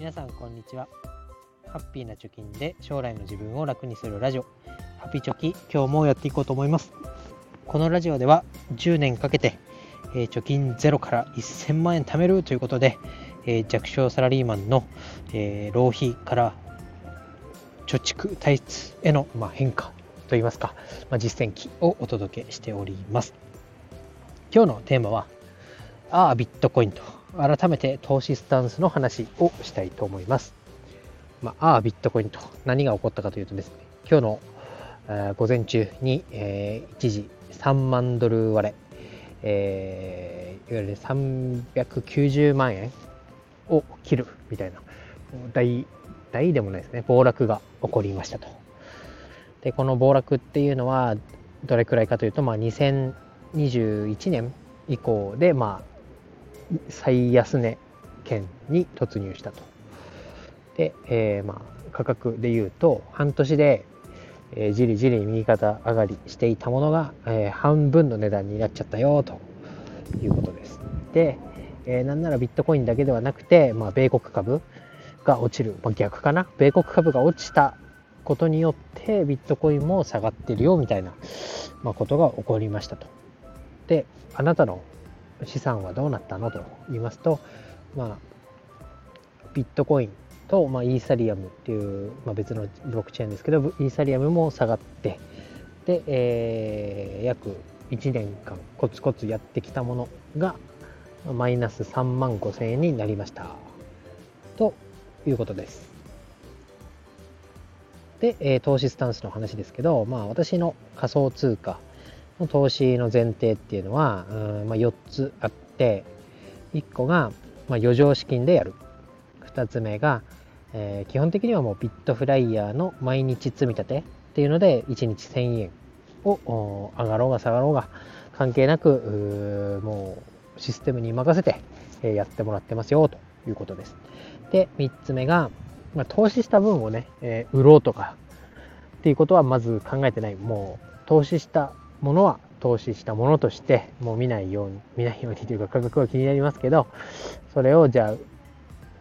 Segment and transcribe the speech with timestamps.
[0.00, 0.88] 皆さんこんにちは。
[1.68, 4.46] ハッピーな貯金で将来の自分を楽にするラジオ。
[4.98, 6.90] ハピチョキ今日もやっていこうと思います。
[7.66, 8.42] このラジオでは
[8.76, 9.58] 10年かけて、
[10.14, 12.96] えー、貯金ゼロから1000万円貯めるということで、
[13.44, 14.86] えー、弱小サラリーマンの、
[15.34, 16.54] えー、浪費から
[17.86, 19.92] 貯蓄体質への、まあ、変化
[20.28, 20.74] といいますか、
[21.10, 23.34] まあ、実践記をお届けしております。
[24.50, 25.26] 今日のテーマは
[26.10, 27.19] ああビットコインと。
[27.36, 30.54] 改めて投資スタンスの話をしたいと思います。
[31.42, 33.74] まあ、ああ、ビットコインと何が起こったかというとですね、
[34.08, 34.40] 今日の、
[35.36, 38.74] 午前中に、えー、一時3万ドル割れ、
[39.42, 42.92] えー、いわゆる390万円
[43.68, 44.80] を切るみたいな、
[45.52, 45.86] 大、
[46.32, 48.46] 大でもないですね、暴落が起こりましたと。
[49.62, 51.16] で、この暴落っていうのは、
[51.64, 54.54] どれくらいかというと、まあ、2021年
[54.88, 55.89] 以降で、まあ、
[56.88, 57.78] 最安値
[58.24, 59.62] 圏に突入したと。
[60.76, 63.84] で、えー、まあ価格で言うと半年で、
[64.52, 69.40] えー、じりじり右肩上がりしていたものが、えー、半分の値段になっちゃったよと
[70.22, 70.80] いうことです。
[71.12, 71.38] で、
[71.86, 74.60] えー、なんならビットコインだけではなくて、まあ、米国株
[75.24, 77.76] が落ちる、まあ、逆かな米国株が落ちた
[78.24, 81.12] ことによってビットコインも下がってるよみたいな、
[81.82, 83.06] まあ、ことが起こりましたと。
[83.86, 84.82] であなたの
[85.46, 87.40] 資産はどうなったのと言いますと、
[87.96, 90.10] まあ、ビットコイン
[90.48, 95.18] と、まあ、イーサリアムっていう、まあ、別のブロックチェーンですけどイーサリアムも下がって
[95.86, 97.56] で、えー、約
[97.90, 100.54] 1年間コツコツやってきたものが
[101.32, 103.46] マイナス3万5千円になりました
[104.56, 104.74] と
[105.26, 105.90] いうことです。
[108.20, 111.78] で、えー、投資スタンスの話ですけど、まあ、私の仮想通貨
[112.40, 116.04] の投資の前提っていうのは、うんまあ、4つあって
[116.74, 117.32] 1個が、
[117.68, 118.74] まあ、余剰資金でやる
[119.54, 120.22] 2つ目が、
[120.72, 124.02] えー、基本的にはもうビットフライヤーの毎日積み立てっ
[124.34, 125.70] ていうので1日1000円
[126.24, 127.88] を上がろうが下がろうが
[128.36, 130.18] 関係なくも
[130.56, 131.60] うシステムに任せて
[132.06, 133.94] やってもらってますよということです。
[134.52, 135.50] で3つ目が、
[135.94, 138.14] まあ、投資した分をね、えー、売ろうとか
[138.98, 146.86] っていうことはまず考えてないもう投資したものは投資したものとしてもう見ないように見ないようにというか価格は気になりますけど
[147.54, 148.14] それをじゃあ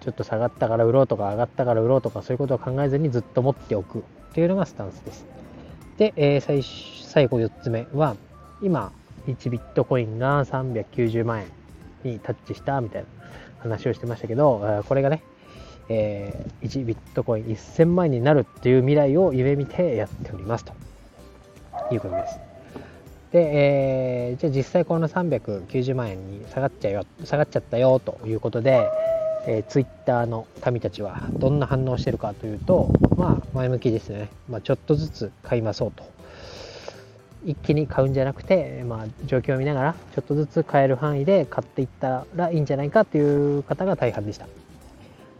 [0.01, 4.01] ちょっと下がったから売ろうとか上がったから売ろうとかそういうことを考えずにずっと持っておくっ
[4.33, 5.25] ていうのがスタンスです。
[5.97, 8.15] で、えー、最最後4つ目は
[8.61, 8.93] 今
[9.27, 11.47] 1ビットコインが390万円
[12.03, 13.07] にタッチしたみたいな
[13.59, 15.21] 話をしてましたけどこれがね、
[15.89, 20.73] えー、1ビットコイン1000万円になるっていう未来を夢見てやっておりますと
[21.91, 22.39] いうことです。
[23.31, 28.89] で、えー、じゃあ実際この390万円に下がっちゃよ下がっちゃったよということで、
[29.45, 36.03] えー、ツイッターの民たちはどんな反応してるかというとまあ前向きですね、まあ、ちょっとずつ買いましょうと。
[37.45, 44.45] 一気に買うんじゃなくて、まあ、状況を見ながらちょっとずつ買える範囲で買っていったらいいんじゃないかという方が大半でした。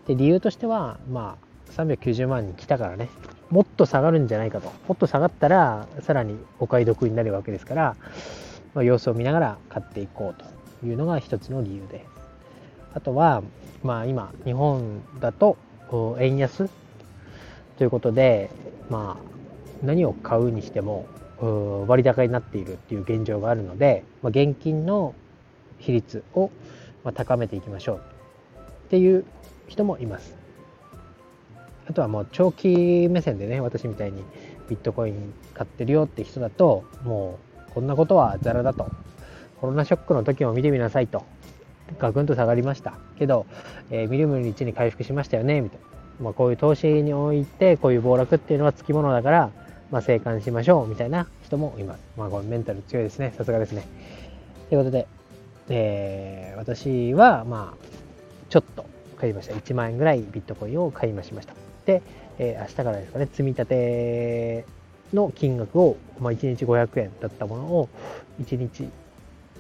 [0.08, 1.36] で理由としてはま
[1.70, 3.10] あ390万に来たからね。
[3.50, 4.72] もっと下がるんじゃないかと。
[4.88, 7.96] もっと下がったら、さらにお買い得になるわけですから、
[8.74, 10.42] まあ、様子を見ながら買っていこう
[10.80, 12.06] というのが一つの理由で。
[12.94, 13.44] あとは、
[13.84, 15.58] まあ今、日本だと
[16.20, 16.70] 円安？
[17.78, 18.50] ということで、
[18.90, 21.06] まあ何を買うにしても
[21.88, 25.16] 割高になっているっていう現状があるので、まあ、現金の
[25.78, 26.52] 比率を
[27.14, 28.02] 高めていきましょう
[28.88, 29.24] っていう
[29.68, 30.39] 人もいます。
[31.90, 34.24] あとはもう長期目線でね、私みたいに
[34.70, 38.92] ビットコイン買ってるよって人だと、もうこんなことはザラだと。
[39.60, 41.26] コロナショックの時も見てみなさいと。
[41.98, 42.94] ガクンと下がりました。
[43.18, 43.48] けど、
[43.90, 45.86] えー、みるみるうちに回復しましたよね、みたいな。
[46.26, 49.50] まあ、こういう投資において、こういう暴落っていうのはつきものだから、
[49.90, 52.00] まあ、生還しましょう、みたいな人もいます。
[52.16, 53.34] まあ、これメンタル強いですね。
[53.36, 53.88] さすがですね。
[54.70, 55.08] ということで、
[55.70, 57.86] えー、私は、まあ、
[58.50, 58.86] ちょっと
[59.18, 59.56] 買いました。
[59.56, 61.69] 1万円ぐらいビットコインを買いましました。
[61.90, 62.04] で、
[62.38, 64.66] えー、明日からですかね、積み立て
[65.12, 67.90] の金額を、まあ、1日500円だったものを
[68.40, 68.88] 1日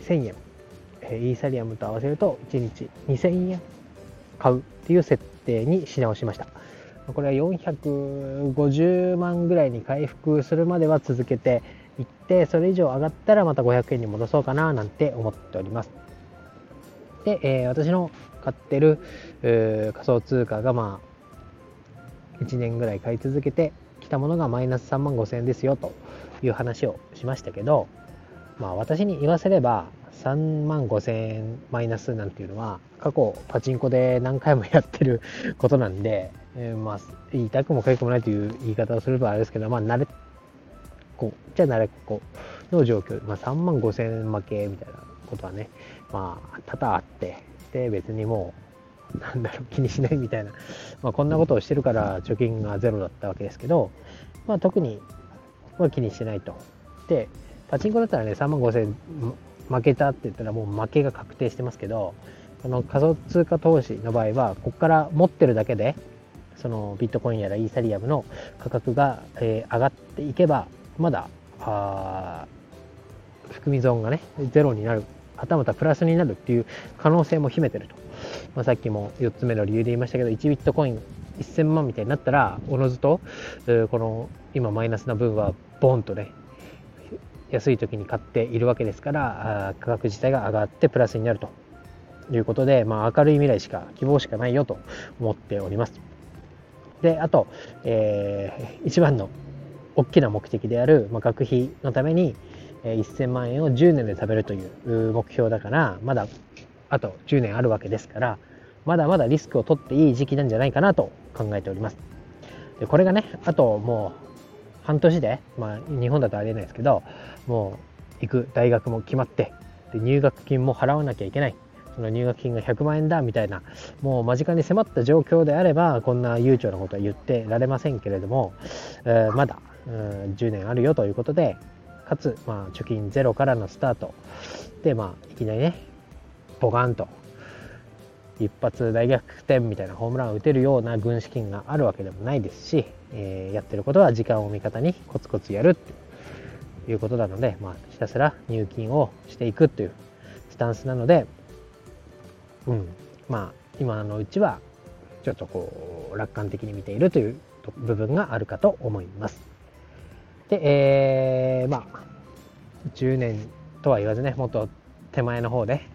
[0.01, 0.35] 1000円、
[1.01, 3.61] えー、イーサリアムと合わせると1日2000円
[4.37, 6.45] 買うっていう設定にし直しました。
[7.11, 11.63] これは450万ぐらいに回復するまでは続けて
[11.97, 15.89] いって、それ以上上がったらまた500円に戻そうかななんて思っております。
[17.25, 18.11] で、えー、私の
[18.43, 18.99] 買ってる
[19.41, 21.08] 仮想通貨がまあ
[22.41, 25.93] 1年ぐらい買い続けてきたものがマイナス3万5千円ですよと
[26.41, 27.87] いう話をしましたけど、
[28.59, 29.87] まあ私に言わせれば、
[30.23, 35.21] 3万5000円マイナスなんていうのは過去パチンコで何回もやってる
[35.57, 36.99] ことなんで、えー、まあ
[37.31, 40.07] 言いたくもかゆくもないという言い方をするとあれですけどまあ慣れっ
[41.15, 42.21] こじゃ慣れっこ
[42.71, 44.95] の状況、まあ、3万5000円負けみたいな
[45.27, 45.69] ことはね
[46.11, 47.37] まあ多々あって
[47.71, 48.68] で別にもう
[49.17, 50.51] なんだろう気にしないみたいな、
[51.01, 53.91] まあ、こんなことをしてるから貯金がゼロだったわけですけど、
[54.47, 54.99] まあ、特に
[55.77, 56.55] は気にしてないと。
[57.07, 57.27] で
[57.69, 58.95] パチンコだったらね3万5000円
[59.67, 62.13] 負けたって言ったらもう負けが確定してますけど
[62.61, 65.95] この仮想通貨投資の場合はここから持ってるだけで
[66.57, 68.25] そのビットコインやらイーサリアムの
[68.59, 70.67] 価格が、えー、上がっていけば
[70.97, 71.29] まだ
[71.61, 72.47] あ
[73.51, 74.19] 含み損がね
[74.51, 75.03] ゼロになる
[75.39, 76.65] はたまたプラスになるっていう
[76.97, 77.95] 可能性も秘めてると、
[78.55, 81.01] まあ、さっきも4つ目の理由で言いましたけど1ビットコイン
[81.39, 83.19] 1000万みたいになったらおのずと
[83.65, 86.31] この今マイナスな分はボンとね
[87.51, 91.49] 安い時に買っているわけですから価格自体が上がってプラスになると
[92.31, 94.77] いうことで、まあ、明るい未来しか希望しかないよと
[95.19, 95.99] 思っております。
[97.01, 97.47] であと、
[97.85, 99.29] えー、一番の
[99.95, 102.35] 大きな目的である、まあ、学費のために、
[102.83, 106.27] えー、1000万円を10年で食べるという目標だからまだ
[106.89, 108.37] あと10年あるわけですから
[108.85, 111.97] まだまだリスクを取っていい時期なんじゃないかなと考えております。
[112.79, 114.29] でこれがねあともう
[114.85, 117.03] 半年で、まあ、日本だとありえないですけど
[117.45, 117.77] も
[118.21, 119.53] う行く大学も決まって
[119.93, 121.55] で入学金も払わなきゃいけない
[121.95, 123.61] その入学金が100万円だみたいな
[124.01, 128.53] もう間近に迫った状況であればこんな悠長なことは言ってられませんけれども、
[129.05, 129.93] えー、まだ、うん、
[130.37, 131.57] 10年あるよということで
[132.07, 134.15] かつ、まあ、貯金ゼロからのスタート
[134.83, 135.88] で、まあ、いきなりね
[136.59, 137.07] ボカンと
[138.39, 149.91] 一発大逆転みたいなホームランを打てるような軍資金があるわけでもないですし、えー、やってることは時間を味方にコツコツやるっていうことなので、まあ、ひたすら入金をしていくっていう
[150.49, 151.25] スタンスなので、
[152.65, 152.87] うん、
[153.27, 154.59] まあ今のうちは
[155.23, 157.39] ちょっとこう楽観的に見ているという
[157.77, 159.39] 部分があるかと思います。
[160.49, 161.99] で、えー、まあ
[162.95, 163.47] 10年
[163.81, 164.69] とは言わずねもっと
[165.11, 165.85] 手前の方で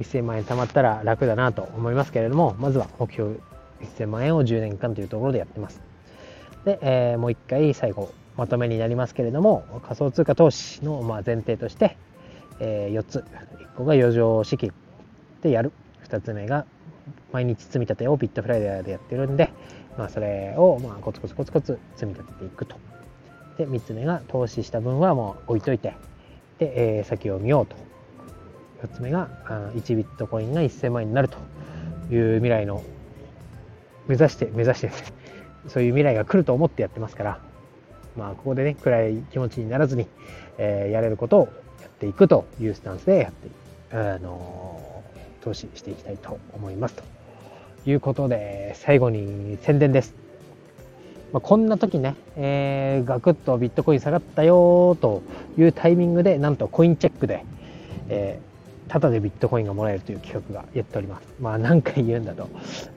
[0.00, 3.36] 1000万円貯まったら楽だなと思いますけれどもまずは目標
[3.80, 5.80] 1000万円を10年間というところでやってます。
[6.64, 11.96] で、えー、もう一回最後まとめになりますけれども仮想通貨投資のま前提として、
[12.58, 14.72] えー、4つ1個が余剰資金
[15.42, 15.72] でやる。
[16.08, 16.66] 2つ目が
[17.32, 19.50] 毎日積み立てをビットフライデーでやってるんで、
[19.96, 22.76] まあ、それをまあコツコツコツコツ積み立てていくと。
[23.58, 25.94] で3つ目が投資した分はもう置いといて。
[26.58, 27.76] で、えー、先を見ようと。
[28.84, 29.28] 4つ目が
[29.74, 31.38] 1ビットコインが1000万円になると
[32.14, 32.82] いう未来の
[34.06, 35.24] 目指して目指してですね
[35.68, 37.40] そういう未来が来ると思ってやってますから、
[38.16, 40.06] まあ、ここでね、暗い気持ちにならずに、
[40.58, 41.48] え、やれることを
[41.80, 43.48] やっていくというスタンスでやって
[43.96, 45.02] あの、
[45.40, 46.94] 投資していきたいと思います。
[46.94, 47.02] と
[47.86, 50.14] いうことで、最後に宣伝です。
[51.32, 55.22] まあ、こんな時ね、えー、ガクッとビットコイン下がったよと
[55.58, 57.44] いうタイミングで、なんとコインチェックで、
[58.08, 58.53] えー
[58.88, 61.26] タダでビットコインがもらえるという企画がやっております。
[61.40, 62.48] まあ何回言うんだと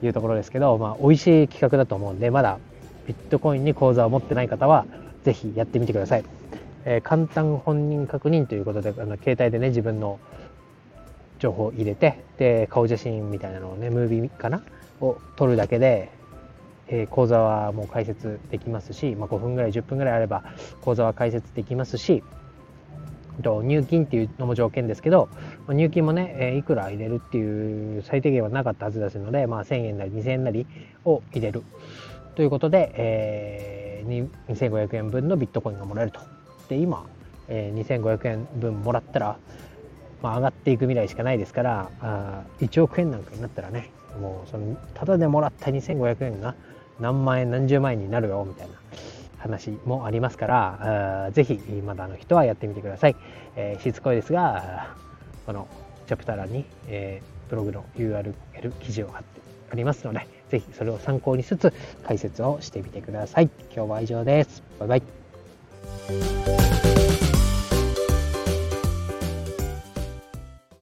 [0.02, 2.58] いうところですけど、まあ美味しい企画だと思うんで、まだ
[3.06, 4.86] ビットコインに口座を持ってない方は、
[5.24, 6.24] ぜひやってみてください。
[6.84, 10.18] えー、簡単本人確認ということで、あの携帯でね、自分の
[11.38, 14.62] 情報を入れて、で、顔写真みたいなのをね、ムービーかな？
[15.00, 16.10] を撮るだけで、
[16.88, 20.42] えー、講座はもう解説できますし、まあ、5分ぐらい、10分ぐらいあれば
[20.80, 22.22] 講座は解説できますし、
[23.42, 25.28] 入金っていうのも条件ですけど、
[25.68, 30.66] 入金もね、えいくら入れるっていう最低限はなかったはずですので、まあ、1000円なり2000円なり
[31.04, 31.62] を入れる
[32.34, 36.20] ということで、えー、2500円分のビットコインがもらえると。
[36.68, 37.06] で、今、
[37.48, 39.36] えー、2500円分もらったら、
[40.22, 43.90] まあ、上がっていく未来しかないですからあ1億円なんかになったらね
[44.20, 46.54] もうそのただでもらった2500円が
[47.00, 48.74] 何万円何十万円になるよみたいな
[49.38, 51.54] 話もありますから、ぜひ
[51.84, 53.16] まだの人はやってみてください。
[53.56, 54.94] えー、しつこいですが、
[55.46, 55.68] この
[56.06, 58.34] チャプター欄に、えー、ブログの URL
[58.80, 59.40] 記事を貼って
[59.70, 61.72] ありますので、ぜひそれを参考にしつつ
[62.04, 63.50] 解説をしてみてください。
[63.74, 64.62] 今日は以上です。
[64.78, 66.97] バイバイ。